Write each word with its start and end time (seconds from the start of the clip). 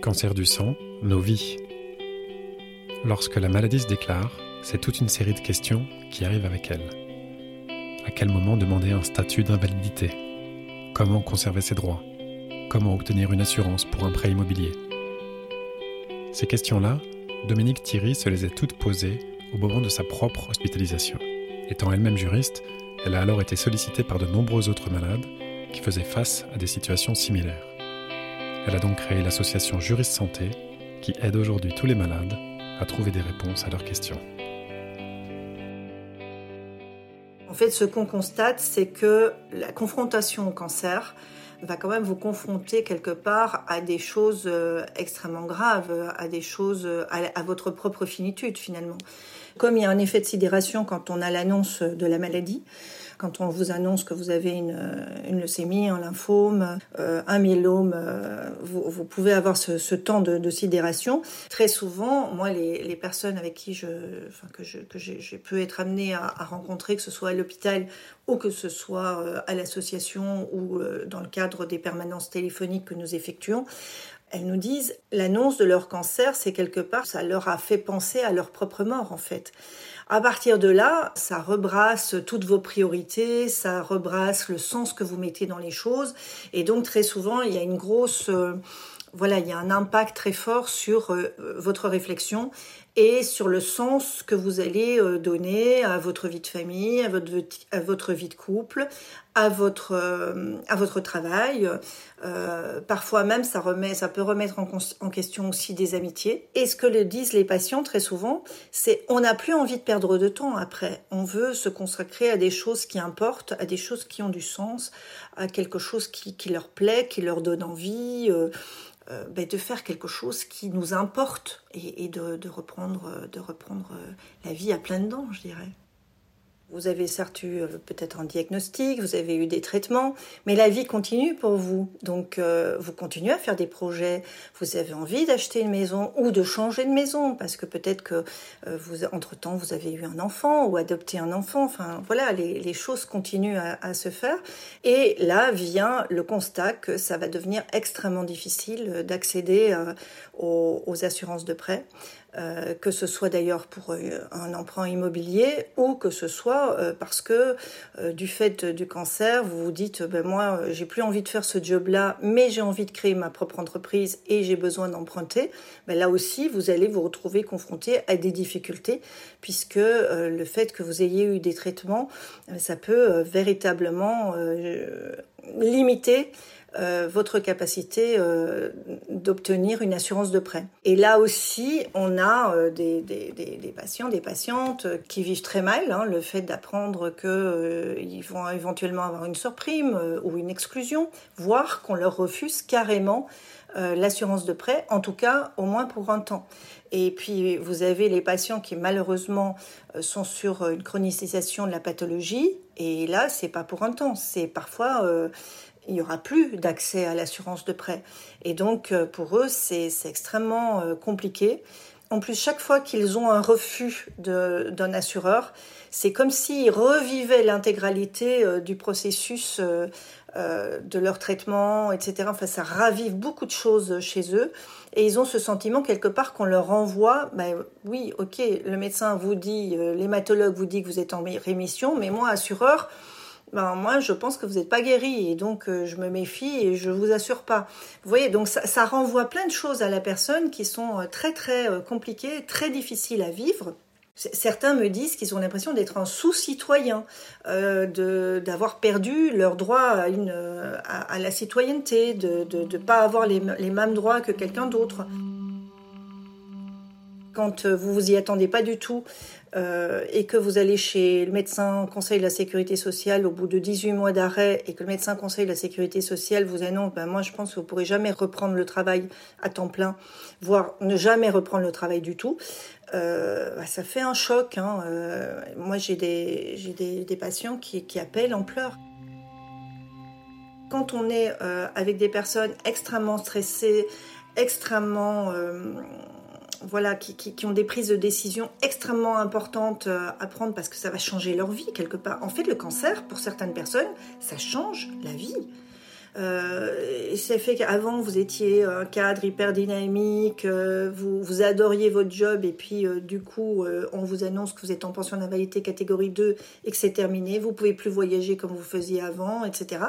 Cancer 0.00 0.32
du 0.32 0.46
sang, 0.46 0.76
nos 1.02 1.18
vies. 1.18 1.56
Lorsque 3.04 3.34
la 3.34 3.48
maladie 3.48 3.80
se 3.80 3.88
déclare, 3.88 4.30
c'est 4.62 4.80
toute 4.80 5.00
une 5.00 5.08
série 5.08 5.34
de 5.34 5.40
questions 5.40 5.86
qui 6.10 6.24
arrivent 6.24 6.46
avec 6.46 6.70
elle. 6.70 6.88
À 8.06 8.10
quel 8.12 8.28
moment 8.28 8.56
demander 8.56 8.92
un 8.92 9.02
statut 9.02 9.42
d'invalidité? 9.42 10.10
Comment 10.94 11.20
conserver 11.20 11.60
ses 11.60 11.74
droits? 11.74 12.02
Comment 12.70 12.94
obtenir 12.94 13.32
une 13.32 13.40
assurance 13.40 13.84
pour 13.84 14.04
un 14.04 14.10
prêt 14.10 14.30
immobilier? 14.30 14.70
Ces 16.32 16.46
questions-là, 16.46 17.00
Dominique 17.48 17.82
Thierry 17.82 18.14
se 18.14 18.28
les 18.28 18.44
a 18.44 18.50
toutes 18.50 18.74
posées 18.74 19.18
au 19.52 19.58
moment 19.58 19.80
de 19.80 19.88
sa 19.88 20.04
propre 20.04 20.48
hospitalisation. 20.48 21.18
Étant 21.68 21.92
elle-même 21.92 22.16
juriste, 22.16 22.62
elle 23.04 23.16
a 23.16 23.20
alors 23.20 23.42
été 23.42 23.56
sollicitée 23.56 24.04
par 24.04 24.18
de 24.18 24.26
nombreux 24.26 24.68
autres 24.68 24.90
malades 24.90 25.26
qui 25.72 25.80
faisaient 25.80 26.02
face 26.04 26.46
à 26.54 26.56
des 26.56 26.66
situations 26.68 27.14
similaires. 27.14 27.67
Elle 28.68 28.76
a 28.76 28.80
donc 28.80 28.96
créé 28.96 29.22
l'association 29.22 29.80
Juriste 29.80 30.12
Santé 30.12 30.50
qui 31.00 31.14
aide 31.22 31.36
aujourd'hui 31.36 31.72
tous 31.74 31.86
les 31.86 31.94
malades 31.94 32.36
à 32.78 32.84
trouver 32.84 33.10
des 33.10 33.22
réponses 33.22 33.64
à 33.64 33.70
leurs 33.70 33.82
questions. 33.82 34.20
En 37.48 37.54
fait, 37.54 37.70
ce 37.70 37.86
qu'on 37.86 38.04
constate, 38.04 38.60
c'est 38.60 38.88
que 38.88 39.32
la 39.52 39.72
confrontation 39.72 40.48
au 40.48 40.50
cancer 40.50 41.14
va 41.62 41.76
quand 41.76 41.88
même 41.88 42.02
vous 42.02 42.14
confronter 42.14 42.84
quelque 42.84 43.10
part 43.10 43.64
à 43.68 43.80
des 43.80 43.96
choses 43.96 44.42
euh, 44.44 44.84
extrêmement 44.96 45.46
graves, 45.46 46.12
à 46.18 46.28
des 46.28 46.42
choses, 46.42 46.84
euh, 46.84 47.06
à, 47.10 47.42
votre 47.42 47.70
propre 47.70 48.04
finitude 48.04 48.58
finalement. 48.58 48.98
Comme 49.56 49.78
il 49.78 49.84
y 49.84 49.86
a 49.86 49.90
un 49.90 49.98
effet 49.98 50.20
de 50.20 50.26
sidération 50.26 50.84
quand 50.84 51.08
on 51.08 51.22
a 51.22 51.30
l'annonce 51.30 51.80
de 51.80 52.06
la 52.06 52.18
maladie, 52.18 52.62
quand 53.18 53.40
on 53.40 53.48
vous 53.48 53.72
annonce 53.72 54.04
que 54.04 54.14
vous 54.14 54.30
avez 54.30 54.52
une, 54.52 54.78
une 55.28 55.40
leucémie, 55.40 55.88
un 55.88 55.98
lymphome, 55.98 56.78
euh, 56.98 57.22
un 57.26 57.38
myélome, 57.40 57.92
euh, 57.94 58.48
vous, 58.62 59.04
pouvez 59.04 59.32
avoir 59.32 59.56
ce, 59.56 59.94
temps 59.94 60.20
de, 60.20 60.50
sidération. 60.50 61.22
Très 61.50 61.68
souvent, 61.68 62.32
moi, 62.32 62.50
les, 62.50 62.96
personnes 62.96 63.36
avec 63.36 63.54
qui 63.54 63.74
je, 63.74 63.86
enfin, 64.28 64.46
que 64.52 64.62
j'ai 64.98 65.38
pu 65.38 65.60
être 65.60 65.80
amenée 65.80 66.14
à, 66.14 66.28
rencontrer, 66.44 66.96
que 66.96 67.02
ce 67.02 67.10
soit 67.10 67.30
à 67.30 67.34
l'hôpital 67.34 67.86
ou 68.28 68.36
que 68.36 68.50
ce 68.50 68.68
soit 68.68 69.20
euh, 69.20 69.40
à 69.46 69.54
l'association 69.54 70.48
ou 70.52 70.80
dans 71.06 71.20
le 71.20 71.28
cadre 71.28 71.66
des 71.66 71.78
permanences 71.78 72.30
téléphoniques 72.30 72.84
que 72.84 72.94
nous 72.94 73.14
effectuons, 73.14 73.66
elles 74.30 74.46
nous 74.46 74.56
disent 74.56 74.96
l'annonce 75.12 75.56
de 75.56 75.64
leur 75.64 75.88
cancer, 75.88 76.34
c'est 76.34 76.52
quelque 76.52 76.80
part, 76.80 77.06
ça 77.06 77.22
leur 77.22 77.48
a 77.48 77.58
fait 77.58 77.78
penser 77.78 78.20
à 78.20 78.32
leur 78.32 78.50
propre 78.50 78.84
mort 78.84 79.12
en 79.12 79.16
fait. 79.16 79.52
À 80.08 80.20
partir 80.20 80.58
de 80.58 80.68
là, 80.68 81.12
ça 81.14 81.38
rebrasse 81.38 82.16
toutes 82.26 82.44
vos 82.44 82.58
priorités, 82.58 83.48
ça 83.48 83.82
rebrasse 83.82 84.48
le 84.48 84.56
sens 84.58 84.92
que 84.92 85.04
vous 85.04 85.18
mettez 85.18 85.46
dans 85.46 85.58
les 85.58 85.70
choses. 85.70 86.14
Et 86.52 86.64
donc 86.64 86.84
très 86.84 87.02
souvent, 87.02 87.42
il 87.42 87.54
y 87.54 87.58
a 87.58 87.62
une 87.62 87.76
grosse... 87.76 88.30
Voilà, 89.12 89.38
il 89.38 89.46
y 89.46 89.52
a 89.52 89.58
un 89.58 89.70
impact 89.70 90.16
très 90.16 90.32
fort 90.32 90.68
sur 90.68 91.12
euh, 91.12 91.34
votre 91.56 91.88
réflexion 91.88 92.50
et 92.96 93.22
sur 93.22 93.48
le 93.48 93.60
sens 93.60 94.22
que 94.22 94.34
vous 94.34 94.60
allez 94.60 95.00
euh, 95.00 95.18
donner 95.18 95.84
à 95.84 95.98
votre 95.98 96.28
vie 96.28 96.40
de 96.40 96.46
famille, 96.46 97.02
à 97.02 97.08
votre, 97.08 97.32
votre 97.84 98.12
vie 98.12 98.28
de 98.28 98.34
couple, 98.34 98.88
à 99.34 99.48
votre, 99.48 99.92
euh, 99.92 100.56
à 100.68 100.76
votre 100.76 101.00
travail. 101.00 101.70
Parfois 102.88 103.22
même, 103.22 103.44
ça, 103.44 103.60
remet, 103.60 103.94
ça 103.94 104.08
peut 104.08 104.22
remettre 104.22 104.58
en, 104.58 104.68
en, 105.00 105.10
question 105.10 105.48
aussi 105.48 105.72
des 105.74 105.94
amitiés. 105.94 106.48
Et 106.54 106.66
ce 106.66 106.74
que 106.74 106.86
le 106.86 107.04
disent 107.04 107.32
les 107.32 107.44
patients 107.44 107.84
très 107.84 108.00
souvent, 108.00 108.42
c'est 108.72 109.04
on 109.08 109.20
n'a 109.20 109.34
plus 109.34 109.54
envie 109.54 109.76
de 109.76 109.82
perdre 109.82 110.18
de 110.18 110.28
temps 110.28 110.56
après. 110.56 111.04
On 111.12 111.22
veut 111.22 111.54
se 111.54 111.68
consacrer 111.68 112.30
à 112.30 112.36
des 112.36 112.50
choses 112.50 112.86
qui 112.86 112.98
importent, 112.98 113.54
à 113.60 113.66
des 113.66 113.76
choses 113.76 114.04
qui 114.04 114.22
ont 114.22 114.28
du 114.28 114.42
sens, 114.42 114.90
à 115.36 115.46
quelque 115.46 115.78
chose 115.78 116.08
qui, 116.08 116.36
qui 116.36 116.48
leur 116.48 116.68
plaît, 116.68 117.06
qui 117.08 117.22
leur 117.22 117.40
donne 117.40 117.62
envie. 117.62 118.32
Euh, 119.10 119.18
euh, 119.18 119.24
ben, 119.28 119.46
de 119.46 119.56
faire 119.56 119.84
quelque 119.84 120.08
chose 120.08 120.44
qui 120.44 120.68
nous 120.70 120.94
importe 120.94 121.64
et, 121.72 122.08
de, 122.08 122.48
reprendre, 122.48 123.28
de 123.30 123.40
reprendre 123.40 123.92
la 124.44 124.52
vie 124.52 124.72
à 124.72 124.78
pleines 124.78 125.08
dents, 125.08 125.28
je 125.32 125.40
dirais. 125.42 125.68
Vous 126.70 126.86
avez 126.86 127.06
certes 127.06 127.42
eu 127.42 127.62
euh, 127.62 127.66
peut-être 127.66 128.20
un 128.20 128.24
diagnostic, 128.24 129.00
vous 129.00 129.14
avez 129.14 129.36
eu 129.36 129.46
des 129.46 129.62
traitements, 129.62 130.14
mais 130.44 130.54
la 130.54 130.68
vie 130.68 130.84
continue 130.84 131.34
pour 131.34 131.56
vous. 131.56 131.88
Donc 132.02 132.38
euh, 132.38 132.76
vous 132.78 132.92
continuez 132.92 133.32
à 133.32 133.38
faire 133.38 133.56
des 133.56 133.66
projets. 133.66 134.22
Vous 134.60 134.76
avez 134.76 134.92
envie 134.92 135.24
d'acheter 135.24 135.60
une 135.60 135.70
maison 135.70 136.12
ou 136.16 136.30
de 136.30 136.42
changer 136.42 136.84
de 136.84 136.90
maison 136.90 137.36
parce 137.36 137.56
que 137.56 137.64
peut-être 137.64 138.02
que 138.02 138.22
euh, 138.66 138.76
vous, 138.78 139.06
entre 139.12 139.34
temps, 139.34 139.56
vous 139.56 139.72
avez 139.72 139.94
eu 139.94 140.04
un 140.04 140.18
enfant 140.18 140.66
ou 140.66 140.76
adopté 140.76 141.18
un 141.18 141.32
enfant. 141.32 141.64
Enfin 141.64 142.02
voilà, 142.06 142.32
les, 142.32 142.74
choses 142.74 143.06
continuent 143.06 143.58
à, 143.58 143.94
se 143.94 144.10
faire. 144.10 144.36
Et 144.84 145.16
là 145.20 145.50
vient 145.50 146.04
le 146.10 146.22
constat 146.22 146.74
que 146.74 146.98
ça 146.98 147.16
va 147.16 147.28
devenir 147.28 147.64
extrêmement 147.72 148.24
difficile 148.24 149.04
d'accéder 149.06 149.74
aux, 150.36 151.04
assurances 151.04 151.46
de 151.46 151.54
prêt. 151.54 151.86
Euh, 152.36 152.74
que 152.74 152.90
ce 152.90 153.06
soit 153.06 153.30
d'ailleurs 153.30 153.66
pour 153.66 153.94
euh, 153.94 154.20
un 154.32 154.52
emprunt 154.52 154.86
immobilier 154.86 155.64
ou 155.78 155.94
que 155.94 156.10
ce 156.10 156.28
soit 156.28 156.78
euh, 156.78 156.92
parce 156.92 157.22
que 157.22 157.56
du 158.12 158.28
fait 158.28 158.66
du 158.66 158.86
cancer, 158.86 159.42
vous 159.42 159.64
vous 159.64 159.72
dites 159.72 160.02
ben 160.02 160.22
moi 160.26 160.60
j'ai 160.70 160.84
plus 160.84 161.00
envie 161.00 161.22
de 161.22 161.28
faire 161.28 161.44
ce 161.44 161.62
job-là, 161.62 162.18
mais 162.20 162.50
j'ai 162.50 162.60
envie 162.60 162.84
de 162.84 162.90
créer 162.90 163.14
ma 163.14 163.30
propre 163.30 163.58
entreprise 163.58 164.18
et 164.26 164.44
j'ai 164.44 164.56
besoin 164.56 164.90
d'emprunter. 164.90 165.50
Ben 165.86 165.98
là 165.98 166.10
aussi, 166.10 166.48
vous 166.48 166.68
allez 166.68 166.86
vous 166.86 167.00
retrouver 167.00 167.44
confronté 167.44 168.00
à 168.08 168.16
des 168.16 168.30
difficultés 168.30 169.00
puisque 169.40 169.76
le 169.76 170.44
fait 170.44 170.72
que 170.72 170.82
vous 170.82 171.02
ayez 171.02 171.24
eu 171.24 171.40
des 171.40 171.54
traitements, 171.54 172.08
ça 172.58 172.76
peut 172.76 173.22
véritablement 173.22 174.34
limiter 175.60 176.32
euh, 176.78 177.08
votre 177.10 177.38
capacité 177.38 178.16
euh, 178.18 178.68
d'obtenir 179.08 179.80
une 179.80 179.94
assurance 179.94 180.30
de 180.30 180.38
prêt. 180.38 180.66
Et 180.84 180.96
là 180.96 181.18
aussi, 181.18 181.86
on 181.94 182.18
a 182.18 182.54
euh, 182.54 182.70
des, 182.70 183.00
des, 183.00 183.32
des, 183.32 183.72
patients, 183.74 184.10
des 184.10 184.20
patientes 184.20 184.86
qui 185.08 185.22
vivent 185.22 185.40
très 185.40 185.62
mal 185.62 185.90
hein, 185.90 186.04
le 186.04 186.20
fait 186.20 186.42
d'apprendre 186.42 187.08
qu'ils 187.08 188.22
vont 188.22 188.50
éventuellement 188.50 189.04
avoir 189.04 189.24
une 189.24 189.34
surprime 189.34 189.98
ou 190.22 190.36
une 190.36 190.50
exclusion, 190.50 191.08
voire 191.38 191.80
qu'on 191.80 191.94
leur 191.94 192.16
refuse 192.16 192.60
carrément 192.60 193.28
l'assurance 193.74 194.44
de 194.44 194.52
prêt, 194.52 194.86
en 194.88 195.00
tout 195.00 195.12
cas 195.12 195.52
au 195.56 195.62
moins 195.62 195.84
pour 195.84 196.10
un 196.10 196.20
temps. 196.20 196.46
Et 196.90 197.10
puis 197.10 197.58
vous 197.58 197.82
avez 197.82 198.08
les 198.08 198.20
patients 198.20 198.60
qui 198.60 198.76
malheureusement 198.76 199.56
sont 200.00 200.24
sur 200.24 200.68
une 200.68 200.82
chronicisation 200.82 201.66
de 201.66 201.70
la 201.70 201.78
pathologie, 201.78 202.58
et 202.76 203.06
là 203.06 203.28
c'est 203.28 203.48
pas 203.48 203.64
pour 203.64 203.82
un 203.82 203.92
temps, 203.92 204.14
c'est 204.14 204.46
parfois 204.46 205.30
il 205.88 205.94
n'y 205.94 206.02
aura 206.02 206.18
plus 206.18 206.56
d'accès 206.56 207.06
à 207.06 207.14
l'assurance 207.14 207.64
de 207.64 207.72
prêt. 207.72 208.02
Et 208.42 208.54
donc, 208.54 208.92
euh, 208.92 209.06
pour 209.06 209.38
eux, 209.38 209.48
c'est 209.48 209.90
extrêmement 210.04 210.82
euh, 210.82 210.94
compliqué. 210.94 211.62
En 212.10 212.20
plus, 212.20 212.38
chaque 212.38 212.60
fois 212.60 212.80
qu'ils 212.80 213.18
ont 213.18 213.30
un 213.30 213.40
refus 213.40 214.08
d'un 214.18 214.92
assureur, 214.94 215.52
c'est 215.90 216.12
comme 216.12 216.30
s'ils 216.30 216.70
revivaient 216.70 217.42
l'intégralité 217.42 218.44
euh, 218.44 218.60
du 218.60 218.76
processus 218.76 219.60
de 220.36 220.98
leur 220.98 221.18
traitement, 221.18 221.90
etc. 221.90 222.28
Enfin, 222.30 222.46
ça 222.46 222.62
ravive 222.62 223.16
beaucoup 223.16 223.46
de 223.46 223.50
choses 223.50 223.98
chez 224.00 224.34
eux. 224.34 224.52
Et 224.94 225.04
ils 225.04 225.18
ont 225.18 225.24
ce 225.24 225.38
sentiment 225.38 225.82
quelque 225.82 226.08
part 226.08 226.32
qu'on 226.32 226.44
leur 226.44 226.70
envoie, 226.70 227.30
ben 227.32 227.64
oui, 227.84 228.12
ok, 228.18 228.40
le 228.64 228.76
médecin 228.76 229.16
vous 229.16 229.34
dit, 229.34 229.76
l'hématologue 229.76 230.54
vous 230.54 230.66
dit 230.66 230.82
que 230.82 230.88
vous 230.88 231.00
êtes 231.00 231.14
en 231.14 231.24
rémission, 231.44 231.96
mais 231.96 232.10
moi, 232.10 232.28
assureur, 232.28 232.88
ben 233.52 233.74
moi 233.74 234.00
je 234.00 234.12
pense 234.12 234.36
que 234.36 234.46
vous 234.46 234.54
n'êtes 234.54 234.68
pas 234.68 234.82
guéri 234.82 235.30
et 235.30 235.34
donc 235.34 235.68
euh, 235.68 235.86
je 235.86 235.96
me 235.96 236.08
méfie 236.08 236.58
et 236.60 236.76
je 236.76 236.90
vous 236.90 237.12
assure 237.12 237.42
pas. 237.42 237.66
Vous 238.04 238.08
voyez, 238.08 238.28
donc 238.28 238.48
ça, 238.48 238.84
renvoie 238.84 239.26
plein 239.26 239.46
de 239.46 239.52
choses 239.52 239.82
à 239.82 239.88
la 239.88 240.00
personne 240.00 240.50
qui 240.50 240.64
sont 240.64 241.00
euh, 241.00 241.06
très 241.06 241.32
très 241.32 241.68
euh, 241.68 241.80
compliquées, 241.80 242.44
très 242.46 242.70
difficiles 242.70 243.22
à 243.22 243.30
vivre. 243.30 243.74
Certains 244.18 244.74
me 244.74 244.88
disent 244.88 245.14
qu'ils 245.14 245.32
ont 245.36 245.38
l'impression 245.38 245.72
d'être 245.72 245.96
un 245.96 246.04
sous-citoyen, 246.04 247.04
euh, 247.46 248.40
d'avoir 248.40 248.80
perdu 248.80 249.30
leur 249.30 249.54
droit 249.54 249.78
à, 250.84 251.18
la 251.20 251.30
citoyenneté, 251.30 252.14
de 252.14 252.44
ne 252.52 252.78
pas 252.78 253.02
avoir 253.02 253.28
les, 253.28 253.38
mêmes 253.38 253.94
droits 253.94 254.20
que 254.20 254.32
quelqu'un 254.32 254.66
d'autre. 254.66 255.06
Quand 257.32 257.64
vous 257.66 257.94
vous 257.94 258.10
y 258.10 258.16
attendez 258.16 258.48
pas 258.48 258.62
du 258.62 258.76
tout 258.76 259.04
euh, 259.56 260.04
et 260.12 260.26
que 260.26 260.36
vous 260.36 260.58
allez 260.58 260.76
chez 260.76 261.24
le 261.24 261.32
médecin 261.32 261.88
conseil 261.92 262.18
de 262.18 262.22
la 262.22 262.30
sécurité 262.30 262.76
sociale 262.76 263.26
au 263.26 263.30
bout 263.30 263.46
de 263.46 263.58
18 263.58 263.92
mois 263.92 264.12
d'arrêt 264.12 264.62
et 264.66 264.74
que 264.74 264.84
le 264.84 264.88
médecin 264.88 265.16
conseil 265.16 265.46
de 265.46 265.50
la 265.50 265.56
sécurité 265.56 266.02
sociale 266.02 266.44
vous 266.44 266.62
annonce 266.62 266.92
ben 266.92 267.06
moi 267.06 267.22
je 267.22 267.32
pense 267.32 267.54
que 267.54 267.60
vous 267.60 267.66
pourrez 267.66 267.86
jamais 267.86 268.10
reprendre 268.10 268.54
le 268.54 268.66
travail 268.66 269.08
à 269.40 269.48
temps 269.48 269.68
plein 269.68 269.96
voire 270.42 270.74
ne 270.82 270.96
jamais 270.96 271.30
reprendre 271.30 271.64
le 271.64 271.72
travail 271.72 272.02
du 272.02 272.14
tout 272.14 272.36
euh, 272.92 273.56
ben 273.56 273.64
ça 273.64 273.82
fait 273.82 274.02
un 274.02 274.12
choc 274.12 274.58
hein. 274.58 274.82
euh, 274.84 275.40
moi 275.56 275.78
j'ai 275.78 275.96
des 275.96 276.54
j'ai 276.56 276.74
des, 277.04 277.16
patients 277.16 277.56
qui, 277.56 277.84
qui 277.86 277.98
appellent 277.98 278.34
en 278.34 278.42
pleurs 278.42 278.76
quand 280.70 280.92
on 280.92 281.08
est 281.08 281.32
avec 281.74 281.96
des 281.96 282.10
personnes 282.10 282.52
extrêmement 282.66 283.16
stressées 283.16 283.86
extrêmement 284.36 285.32
voilà, 286.62 286.94
qui, 286.94 287.14
qui, 287.14 287.46
ont 287.46 287.52
des 287.52 287.64
prises 287.64 287.88
de 287.88 287.96
décision 287.96 288.50
extrêmement 288.62 289.18
importantes 289.18 289.86
euh, 289.86 290.08
à 290.18 290.26
prendre 290.26 290.54
parce 290.54 290.68
que 290.68 290.76
ça 290.76 290.90
va 290.90 290.98
changer 290.98 291.34
leur 291.34 291.50
vie 291.50 291.72
quelque 291.74 291.96
part. 291.96 292.22
En 292.22 292.28
fait, 292.28 292.44
le 292.44 292.54
cancer, 292.54 293.04
pour 293.04 293.18
certaines 293.18 293.54
personnes, 293.54 293.88
ça 294.20 294.36
change 294.38 294.88
la 295.02 295.12
vie. 295.12 295.34
Euh, 296.18 297.14
c'est 297.16 297.38
fait 297.38 297.54
qu'avant 297.54 298.00
vous 298.00 298.18
étiez 298.18 298.64
un 298.64 298.84
cadre 298.84 299.24
hyper 299.24 299.52
dynamique, 299.52 300.44
euh, 300.44 300.90
vous, 300.92 301.22
vous 301.22 301.42
adoriez 301.42 301.90
votre 301.90 302.10
job 302.10 302.44
et 302.44 302.52
puis 302.52 302.86
euh, 302.86 303.00
du 303.00 303.20
coup 303.20 303.64
on 303.92 304.04
vous 304.04 304.24
annonce 304.24 304.52
que 304.52 304.62
vous 304.62 304.72
êtes 304.72 304.84
en 304.84 304.92
pension 304.92 305.16
d'invalidité 305.16 305.62
catégorie 305.62 306.10
2 306.10 306.36
et 306.64 306.70
que 306.70 306.76
c'est 306.76 306.92
terminé, 306.92 307.38
vous 307.38 307.52
pouvez 307.52 307.72
plus 307.72 307.90
voyager 307.90 308.36
comme 308.36 308.50
vous 308.50 308.62
faisiez 308.62 309.00
avant, 309.00 309.44
etc. 309.44 309.82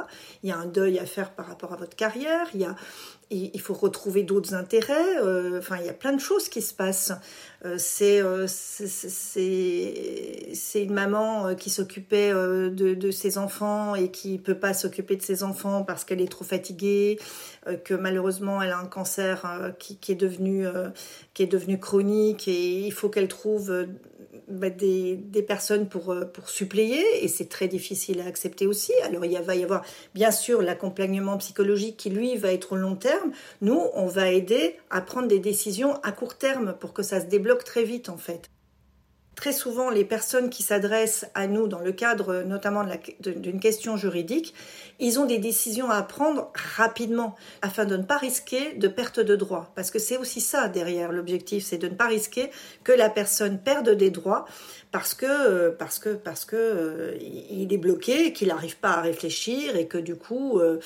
Il 0.43 0.49
y 0.49 0.51
a 0.51 0.57
un 0.57 0.65
deuil 0.65 0.99
à 0.99 1.05
faire 1.05 1.31
par 1.31 1.47
rapport 1.47 1.73
à 1.73 1.77
votre 1.77 1.95
carrière, 1.95 2.47
il 2.53 2.61
y 2.61 2.65
a, 2.65 2.75
il 3.31 3.61
faut 3.61 3.75
retrouver 3.75 4.23
d'autres 4.23 4.55
intérêts. 4.55 5.17
Euh, 5.21 5.59
enfin, 5.59 5.77
il 5.79 5.85
y 5.85 5.89
a 5.89 5.93
plein 5.93 6.13
de 6.13 6.19
choses 6.19 6.49
qui 6.49 6.61
se 6.61 6.73
passent. 6.73 7.13
Euh, 7.65 7.77
euh, 8.01 8.47
c'est 8.47 10.83
une 10.83 10.93
maman 10.93 11.53
qui 11.55 11.69
s'occupait 11.69 12.31
de, 12.31 13.11
ses 13.11 13.37
enfants 13.37 13.95
et 13.95 14.11
qui 14.11 14.39
peut 14.39 14.57
pas 14.57 14.73
s'occuper 14.73 15.15
de 15.15 15.21
ses 15.21 15.43
enfants 15.43 15.83
parce 15.83 16.05
qu'elle 16.05 16.21
est 16.21 16.31
trop 16.31 16.45
fatiguée, 16.45 17.19
que 17.83 17.93
malheureusement 17.93 18.61
elle 18.61 18.71
a 18.71 18.79
un 18.79 18.85
cancer 18.85 19.73
qui, 19.77 19.97
qui, 19.97 20.13
est 20.13 20.15
devenu 20.15 20.65
qui 21.33 21.43
est 21.43 21.47
devenu 21.47 21.79
chronique 21.79 22.47
et 22.47 22.79
il 22.79 22.93
faut 22.93 23.09
qu'elle 23.09 23.27
trouve 23.27 23.87
bah, 24.49 24.69
des, 24.69 25.17
personnes 25.47 25.87
pour, 25.87 26.11
euh, 26.11 26.25
pour 26.25 26.49
suppléer 26.49 27.03
et 27.21 27.27
c'est 27.27 27.49
très 27.49 27.67
difficile 27.67 28.21
à 28.21 28.25
accepter 28.25 28.67
aussi. 28.67 28.93
Alors 29.03 29.25
il 29.25 29.37
va 29.39 29.55
y 29.55 29.63
avoir 29.63 29.83
bien 30.13 30.31
sûr 30.31 30.61
l'accompagnement 30.61 31.37
psychologique 31.37 31.97
qui 31.97 32.09
lui 32.09 32.35
va 32.35 32.51
être 32.51 32.73
au 32.73 32.75
long 32.75 32.95
terme. 32.95 33.31
Nous, 33.61 33.81
on 33.93 34.07
va 34.07 34.31
aider 34.31 34.77
à 34.89 35.01
prendre 35.01 35.27
des 35.27 35.39
décisions 35.39 35.95
à 36.03 36.11
court 36.11 36.37
terme 36.37 36.75
pour 36.79 36.93
que 36.93 37.03
ça 37.03 37.21
se 37.21 37.27
débloque 37.27 37.63
très 37.63 37.83
vite 37.83 38.09
en 38.09 38.17
fait. 38.17 38.49
Très 39.39 39.53
souvent, 39.53 39.89
les 39.89 40.03
personnes 40.03 40.49
qui 40.49 40.63
s'adressent 40.63 41.25
à 41.33 41.47
nous 41.47 41.69
dans 41.69 41.79
le 41.79 41.93
cadre 41.93 42.43
notamment 42.43 42.83
d'une 43.21 43.61
question 43.61 43.95
juridique, 43.95 44.53
ils 44.99 45.17
ont 45.17 45.25
des 45.25 45.37
décisions 45.37 45.89
à 45.89 46.03
prendre 46.03 46.51
rapidement 46.75 47.37
afin 47.61 47.85
de 47.85 47.95
ne 47.95 48.03
pas 48.03 48.17
risquer 48.17 48.73
de 48.73 48.89
perte 48.89 49.21
de 49.21 49.37
droits. 49.37 49.71
Parce 49.75 49.91
que 49.91 49.99
c'est 49.99 50.17
aussi 50.17 50.41
ça 50.41 50.67
derrière 50.67 51.13
l'objectif, 51.13 51.63
c'est 51.63 51.77
de 51.77 51.87
ne 51.87 51.95
pas 51.95 52.07
risquer 52.07 52.51
que 52.83 52.91
la 52.91 53.09
personne 53.09 53.59
perde 53.59 53.91
des 53.91 54.09
droits 54.09 54.43
parce 54.91 55.13
que 55.13 55.69
parce 55.69 55.99
que 55.99 56.09
parce 56.09 56.43
que 56.45 56.55
euh, 56.57 57.17
il 57.21 57.71
est 57.71 57.77
bloqué, 57.77 58.33
qu'il 58.33 58.47
n'arrive 58.47 58.77
pas 58.77 58.93
à 58.93 59.01
réfléchir 59.01 59.75
et 59.75 59.87
que 59.87 59.99
du 59.99 60.15
coup 60.15 60.59
euh, 60.59 60.79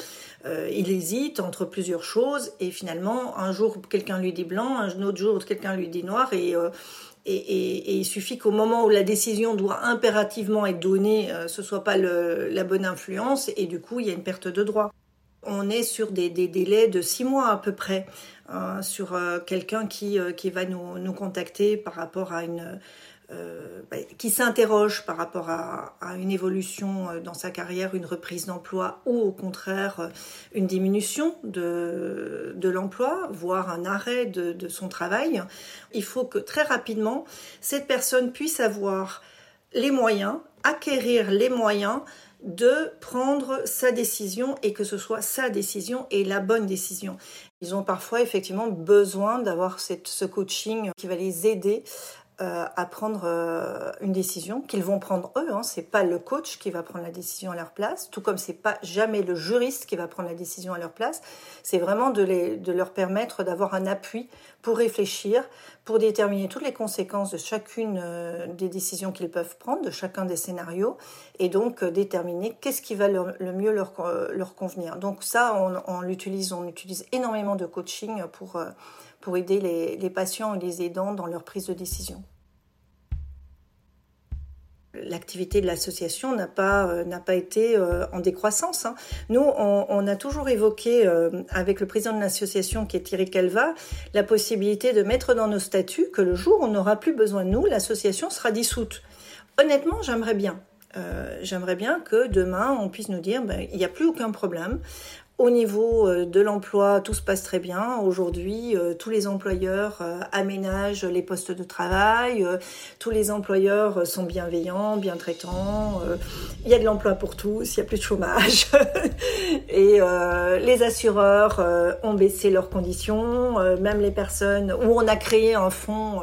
euh, 0.45 0.69
il 0.71 0.91
hésite 0.91 1.39
entre 1.39 1.65
plusieurs 1.65 2.03
choses 2.03 2.51
et 2.59 2.69
finalement 2.69 3.37
un 3.37 3.51
jour 3.51 3.77
quelqu'un 3.89 4.19
lui 4.19 4.33
dit 4.33 4.43
blanc, 4.43 4.77
un 4.77 5.01
autre 5.01 5.17
jour 5.17 5.43
quelqu'un 5.43 5.75
lui 5.75 5.87
dit 5.87 6.03
noir 6.03 6.33
et 6.33 6.53
et, 7.25 7.95
il 7.95 8.05
suffit 8.05 8.37
qu'au 8.37 8.51
moment 8.51 8.85
où 8.85 8.89
la 8.89 9.03
décision 9.03 9.55
doit 9.55 9.85
impérativement 9.85 10.65
être 10.65 10.79
donnée, 10.79 11.31
euh, 11.31 11.47
ce 11.47 11.61
soit 11.61 11.83
pas 11.83 11.97
la 11.97 12.63
bonne 12.63 12.85
influence 12.85 13.49
et 13.55 13.65
du 13.65 13.79
coup 13.79 13.99
il 13.99 14.07
y 14.07 14.09
a 14.09 14.13
une 14.13 14.23
perte 14.23 14.47
de 14.47 14.63
droit. 14.63 14.91
On 15.45 15.69
est 15.69 15.83
sur 15.83 16.11
des, 16.11 16.29
délais 16.29 16.87
de 16.87 17.01
six 17.01 17.25
mois 17.25 17.49
à 17.49 17.57
peu 17.57 17.73
près 17.73 18.05
hein, 18.47 18.81
sur 18.81 19.13
euh, 19.13 19.39
quelqu'un 19.39 19.87
qui, 19.87 20.17
euh, 20.17 20.31
qui 20.31 20.49
va 20.49 20.65
nous, 20.65 20.97
nous, 20.99 21.13
contacter 21.13 21.75
par 21.75 21.95
rapport 21.95 22.31
à 22.31 22.45
une, 22.45 22.79
qui 24.17 24.29
s'interroge 24.29 25.05
par 25.05 25.17
rapport 25.17 25.49
à, 25.49 25.95
une 26.17 26.31
évolution 26.31 27.09
euh, 27.09 27.19
dans 27.19 27.33
sa 27.33 27.51
carrière, 27.51 27.95
une 27.95 28.05
reprise 28.05 28.45
d'emploi 28.45 29.01
ou 29.05 29.19
au 29.19 29.31
contraire 29.31 29.99
euh, 29.99 30.09
une 30.53 30.67
diminution 30.67 31.35
de, 31.43 32.53
de 32.55 32.69
l'emploi, 32.69 33.27
voire 33.31 33.69
un 33.69 33.85
arrêt 33.85 34.25
de, 34.25 34.67
son 34.67 34.87
travail, 34.87 35.43
il 35.93 36.03
faut 36.03 36.23
que 36.23 36.39
très 36.39 36.63
rapidement 36.63 37.25
cette 37.61 37.87
personne 37.87 38.31
puisse 38.31 38.59
avoir 38.59 39.21
les 39.73 39.91
moyens, 39.91 40.35
acquérir 40.63 41.31
les 41.31 41.49
moyens 41.49 42.01
de 42.43 42.91
prendre 42.99 43.61
sa 43.65 43.91
décision 43.91 44.55
et 44.63 44.73
que 44.73 44.83
ce 44.83 44.97
soit 44.97 45.21
sa 45.21 45.49
décision 45.49 46.07
et 46.11 46.23
la 46.23 46.39
bonne 46.39 46.65
décision. 46.65 47.17
Ils 47.61 47.73
ont 47.73 47.83
parfois 47.83 48.21
effectivement 48.21 48.67
besoin 48.67 49.39
d'avoir 49.39 49.79
ce 49.79 50.25
coaching 50.25 50.91
qui 50.97 51.07
va 51.07 51.15
les 51.15 51.47
aider 51.47 51.83
euh, 52.43 52.65
à 52.75 52.85
prendre 52.85 53.21
euh, 53.23 53.91
une 54.01 54.11
décision 54.11 54.59
qu'ils 54.59 54.83
vont 54.83 54.99
prendre 54.99 55.31
eux. 55.37 55.47
Hein. 55.53 55.63
C'est 55.63 55.89
pas 55.89 56.03
le 56.03 56.19
coach 56.19 56.59
qui 56.59 56.71
va 56.71 56.83
prendre 56.83 57.05
la 57.05 57.11
décision 57.11 57.51
à 57.51 57.55
leur 57.55 57.71
place, 57.71 58.09
tout 58.09 58.21
comme 58.21 58.37
c'est 58.37 58.53
pas 58.53 58.77
jamais 58.83 59.21
le 59.21 59.33
juriste 59.33 59.85
qui 59.85 59.95
va 59.95 60.07
prendre 60.07 60.27
la 60.27 60.35
décision 60.35 60.73
à 60.73 60.77
leur 60.77 60.91
place. 60.91 61.21
C'est 61.63 61.79
vraiment 61.79 62.09
de, 62.09 62.71
leur 62.71 62.91
permettre 62.91 63.43
d'avoir 63.43 63.73
un 63.73 63.87
appui 63.87 64.29
pour 64.61 64.77
réfléchir, 64.77 65.43
pour 65.85 65.99
déterminer 65.99 66.49
toutes 66.49 66.63
les 66.63 66.73
conséquences 66.73 67.31
de 67.31 67.37
chacune 67.37 67.99
euh, 68.03 68.45
des 68.47 68.67
décisions 68.67 69.13
qu'ils 69.13 69.31
peuvent 69.31 69.57
prendre, 69.57 69.81
de 69.81 69.91
chacun 69.91 70.25
des 70.25 70.35
scénarios, 70.35 70.97
et 71.39 71.47
donc 71.47 71.83
déterminer 71.83 72.57
qu'est-ce 72.59 72.81
qui 72.81 72.95
va 72.95 73.07
le 73.07 73.53
mieux 73.53 73.71
leur, 73.71 73.93
convenir. 74.55 74.97
Donc 74.97 75.23
ça, 75.23 75.55
on, 75.55 75.81
on 75.87 76.01
l'utilise, 76.01 76.51
on 76.51 76.67
utilise 76.67 77.05
énormément 77.13 77.55
de 77.55 77.65
coaching 77.65 78.23
pour 78.33 78.59
pour 79.23 79.37
aider 79.37 79.61
les, 79.61 80.09
patients 80.09 80.53
et 80.53 80.59
les 80.59 80.81
aidants 80.81 81.13
dans 81.13 81.25
leur 81.25 81.45
prise 81.45 81.67
de 81.67 81.73
décision. 81.73 82.21
L'activité 84.93 85.59
de 85.59 85.65
l'association 85.65 86.35
n'a 86.35 86.45
pas, 86.45 86.85
euh, 86.85 87.03
pas 87.25 87.33
été 87.33 87.75
euh, 87.75 88.05
en 88.13 88.19
décroissance. 88.19 88.85
Hein. 88.85 88.93
Nous, 89.29 89.41
on, 89.41 90.05
a 90.05 90.15
toujours 90.15 90.49
évoqué 90.49 91.07
euh, 91.07 91.31
avec 91.49 91.79
le 91.79 91.87
président 91.87 92.15
de 92.15 92.19
l'association, 92.19 92.85
qui 92.85 92.97
est 92.97 92.99
Thierry 92.99 93.27
Calva, 93.27 93.73
la 94.13 94.21
possibilité 94.21 94.93
de 94.93 95.01
mettre 95.01 95.33
dans 95.33 95.47
nos 95.47 95.57
statuts 95.57 96.11
que 96.13 96.21
le 96.21 96.35
jour 96.35 96.59
où 96.61 96.65
on 96.65 96.67
n'aura 96.67 96.99
plus 96.99 97.15
besoin 97.15 97.43
de 97.43 97.49
nous, 97.49 97.65
l'association 97.65 98.29
sera 98.29 98.51
dissoute. 98.51 99.01
Honnêtement, 99.59 100.03
j'aimerais 100.03 100.35
bien. 100.35 100.59
j'aimerais 101.41 101.75
bien 101.75 101.99
que 101.99 102.27
demain 102.27 102.77
on 102.79 102.87
puisse 102.87 103.09
nous 103.09 103.19
dire 103.19 103.41
ben, 103.43 103.67
il 103.71 103.77
n'y 103.77 103.85
a 103.85 103.89
plus 103.89 104.05
aucun 104.05 104.29
problème. 104.29 104.79
Au 105.39 105.49
niveau 105.49 106.07
euh, 106.07 106.25
de 106.25 106.39
l'emploi, 106.41 107.01
tout 107.01 107.15
se 107.15 107.21
passe 107.21 107.41
très 107.41 107.57
bien. 107.57 107.97
Aujourd'hui, 107.97 108.77
euh, 108.77 108.93
tous 108.93 109.09
les 109.09 109.25
employeurs 109.25 109.97
euh, 110.01 110.19
aménagent 110.31 111.05
les 111.05 111.23
postes 111.23 111.51
de 111.51 111.63
travail, 111.63 112.45
tous 112.99 113.09
les 113.09 113.31
employeurs 113.31 114.05
sont 114.05 114.23
bienveillants, 114.23 114.97
bien 114.97 115.17
traitants, 115.17 116.01
il 116.63 116.71
y 116.71 116.75
a 116.75 116.79
de 116.79 116.83
l'emploi 116.83 117.13
pour 117.13 117.35
tous, 117.35 117.75
il 117.75 117.79
n'y 117.79 117.85
a 117.85 117.87
plus 117.87 117.97
de 117.97 118.03
chômage. 118.03 118.67
Et 119.69 119.99
les 120.61 120.83
assureurs 120.83 121.59
ont 122.03 122.13
baissé 122.13 122.49
leurs 122.49 122.69
conditions, 122.69 123.59
même 123.79 123.99
les 123.99 124.11
personnes 124.11 124.71
où 124.71 124.93
on 124.93 125.07
a 125.07 125.15
créé 125.15 125.55
un 125.55 125.69
fonds 125.69 126.21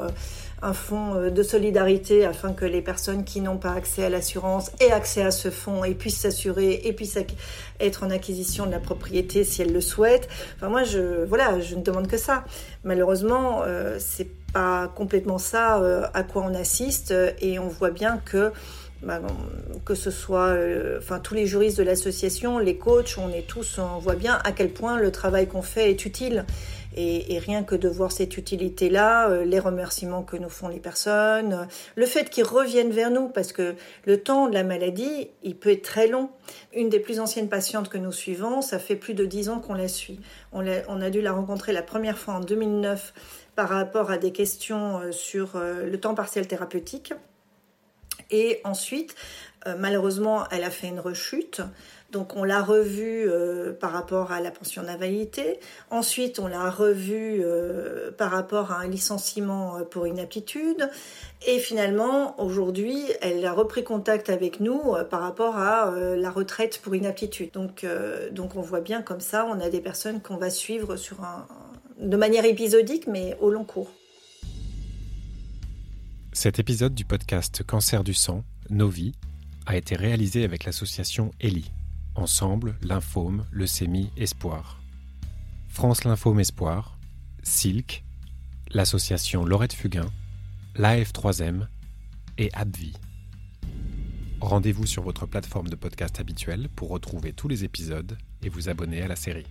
un 0.63 0.73
fonds 0.73 1.15
euh, 1.15 1.31
de 1.31 1.43
solidarité 1.43 2.25
afin 2.25 2.53
que 2.53 2.65
les 2.65 2.83
personnes 2.83 3.25
qui 3.25 3.41
n'ont 3.41 3.57
pas 3.57 3.73
accès 3.73 4.05
à 4.05 4.11
l'assurance 4.11 4.71
aient 4.81 4.93
accès 4.93 5.23
à 5.23 5.31
ce 5.31 5.51
fonds 5.51 5.85
et 5.85 5.95
puissent 5.95 6.21
s'assurer 6.21 6.81
et 6.85 6.93
puissent 6.93 7.19
être 7.81 8.05
en 8.05 8.11
acquisition 8.11 8.67
de 8.67 8.71
la 8.71 8.81
propriété 8.81 9.45
si 9.45 9.63
elles 9.63 9.73
le 9.73 9.81
souhaitent. 9.81 10.29
Enfin 10.57 10.69
moi 10.69 10.85
je 10.85 11.25
voilà, 11.25 11.61
je 11.61 11.75
ne 11.77 11.83
demande 11.83 12.09
que 12.09 12.19
ça. 12.19 12.45
Malheureusement, 12.85 13.63
euh, 13.65 13.97
c'est 13.99 14.29
pas 14.53 14.89
complètement 14.89 15.39
ça 15.39 15.81
euh, 15.81 16.07
à 16.15 16.23
quoi 16.23 16.43
on 16.43 16.55
assiste 16.55 17.15
et 17.41 17.59
on 17.59 17.69
voit 17.69 17.91
bien 17.91 18.21
que 18.25 18.53
que 19.85 19.95
ce 19.95 20.11
soit 20.11 20.49
euh, 20.49 20.99
enfin 20.99 21.21
tous 21.21 21.35
les 21.35 21.47
juristes 21.47 21.79
de 21.79 21.83
l'association, 21.83 22.59
les 22.59 22.77
coachs, 22.77 23.17
on 23.19 23.31
est 23.33 23.47
tous 23.47 23.79
on 23.79 23.99
voit 23.99 24.15
bien 24.15 24.39
à 24.45 24.53
quel 24.53 24.71
point 24.71 24.99
le 24.99 25.11
travail 25.11 25.49
qu'on 25.49 25.63
fait 25.63 25.91
est 25.91 26.05
utile 26.05 26.45
et, 26.97 27.39
rien 27.39 27.63
que 27.63 27.75
de 27.75 27.89
voir 27.89 28.13
cette 28.13 28.37
utilité-là, 28.37 29.31
euh, 29.31 29.45
les 29.45 29.59
remerciements 29.59 30.23
que 30.23 30.37
nous 30.37 30.49
font 30.49 30.69
les 30.69 30.81
personnes, 30.81 31.69
le 31.95 32.07
fait 32.07 32.31
qu'ils 32.31 32.45
reviennent 32.45 32.91
vers 32.91 33.11
nous, 33.11 33.29
parce 33.29 33.53
que 33.53 33.75
le 34.07 34.21
temps 34.21 34.49
de 34.49 34.55
la 34.55 34.65
maladie, 34.65 35.31
il 35.43 35.57
peut 35.57 35.71
être 35.71 35.83
très 35.83 36.09
long. 36.09 36.31
Une 36.75 36.89
des 36.89 37.01
plus 37.01 37.21
anciennes 37.21 37.49
patientes 37.49 37.89
que 37.89 37.99
nous 37.99 38.13
suivons, 38.13 38.61
ça 38.61 38.79
fait 38.79 38.97
plus 38.97 39.15
de 39.15 39.25
dix 39.25 39.49
ans 39.49 39.61
qu'on 39.61 39.75
la 39.75 39.89
suit. 39.89 40.21
On 40.53 40.67
a, 40.67 40.81
on 40.89 41.01
a 41.01 41.11
dû 41.11 41.21
la 41.21 41.33
rencontrer 41.33 41.73
la 41.73 41.83
première 41.83 42.19
fois 42.19 42.35
en 42.35 42.41
2009 42.41 43.13
par 43.55 43.69
rapport 43.69 44.11
à 44.11 44.19
des 44.19 44.33
questions 44.33 44.99
euh, 44.99 45.13
sur 45.13 45.57
euh, 45.57 45.89
le 45.89 46.01
temps 46.01 46.15
partiel 46.15 46.47
thérapeutique. 46.47 47.13
Et 48.31 48.61
ensuite, 48.65 49.15
malheureusement, 49.79 50.45
elle 50.51 50.65
a 50.65 50.71
fait 50.71 50.89
une 50.89 51.01
rechute. 51.01 51.63
Donc 52.13 52.35
on 52.35 52.43
l'a 52.43 52.63
revu 52.63 53.29
euh, 53.29 53.73
par 53.73 53.93
rapport 53.93 54.33
à 54.33 54.41
la 54.41 54.51
pension 54.51 54.83
d'invalidité. 54.83 55.61
Ensuite, 55.91 56.39
on 56.39 56.49
l'a 56.49 56.69
revu 56.71 57.41
euh, 57.45 58.11
par 58.11 58.31
rapport 58.33 58.73
à 58.73 58.81
un 58.81 58.89
licenciement 58.89 59.77
euh, 59.77 59.85
pour 59.85 60.07
inaptitude. 60.07 60.91
Et 61.47 61.59
finalement, 61.59 62.41
aujourd'hui, 62.41 63.05
elle 63.21 63.45
a 63.47 63.53
repris 63.53 63.85
contact 63.85 64.29
avec 64.29 64.61
nous 64.61 64.95
par 65.09 65.21
rapport 65.21 65.57
à 65.57 65.91
la 65.97 66.31
retraite 66.31 66.81
pour 66.83 66.95
inaptitude. 66.95 67.51
Donc, 67.53 67.87
donc 68.33 68.57
on 68.57 68.61
voit 68.61 68.83
bien 68.83 69.01
comme 69.01 69.21
ça, 69.21 69.47
on 69.47 69.59
a 69.59 69.71
des 69.71 69.81
personnes 69.81 70.21
qu'on 70.21 70.37
va 70.37 70.51
suivre 70.51 70.97
de 71.99 72.17
manière 72.19 72.45
épisodique, 72.45 73.07
mais 73.07 73.39
au 73.41 73.49
long 73.49 73.65
cours. 73.65 73.91
Cet 76.33 76.61
épisode 76.61 76.95
du 76.95 77.05
podcast 77.05 77.65
Cancer 77.65 78.05
du 78.05 78.15
sang, 78.15 78.45
Nos 78.71 78.89
vies, 78.89 79.15
a 79.67 79.77
été 79.77 79.97
réalisé 79.97 80.45
avec 80.45 80.65
l'association 80.65 81.33
ELI. 81.41 81.73
Ensemble, 82.15 82.77
lymphome, 82.83 83.45
leucémie, 83.51 84.11
espoir. 84.17 84.81
France 85.69 86.05
Lymphome 86.05 86.39
Espoir, 86.39 86.97
Silk, 87.43 88.05
l'association 88.73 89.45
Laurette 89.45 89.73
Fugain, 89.73 90.09
l'AF3M 90.77 91.67
et 92.39 92.51
ABVI. 92.53 92.93
Rendez-vous 94.41 94.87
sur 94.87 95.03
votre 95.03 95.27
plateforme 95.27 95.69
de 95.69 95.77
podcast 95.77 96.21
habituelle 96.21 96.69
pour 96.77 96.91
retrouver 96.91 97.33
tous 97.33 97.49
les 97.49 97.65
épisodes 97.65 98.17
et 98.45 98.49
vous 98.49 98.69
abonner 98.69 99.03
à 99.03 99.09
la 99.09 99.17
série. 99.17 99.47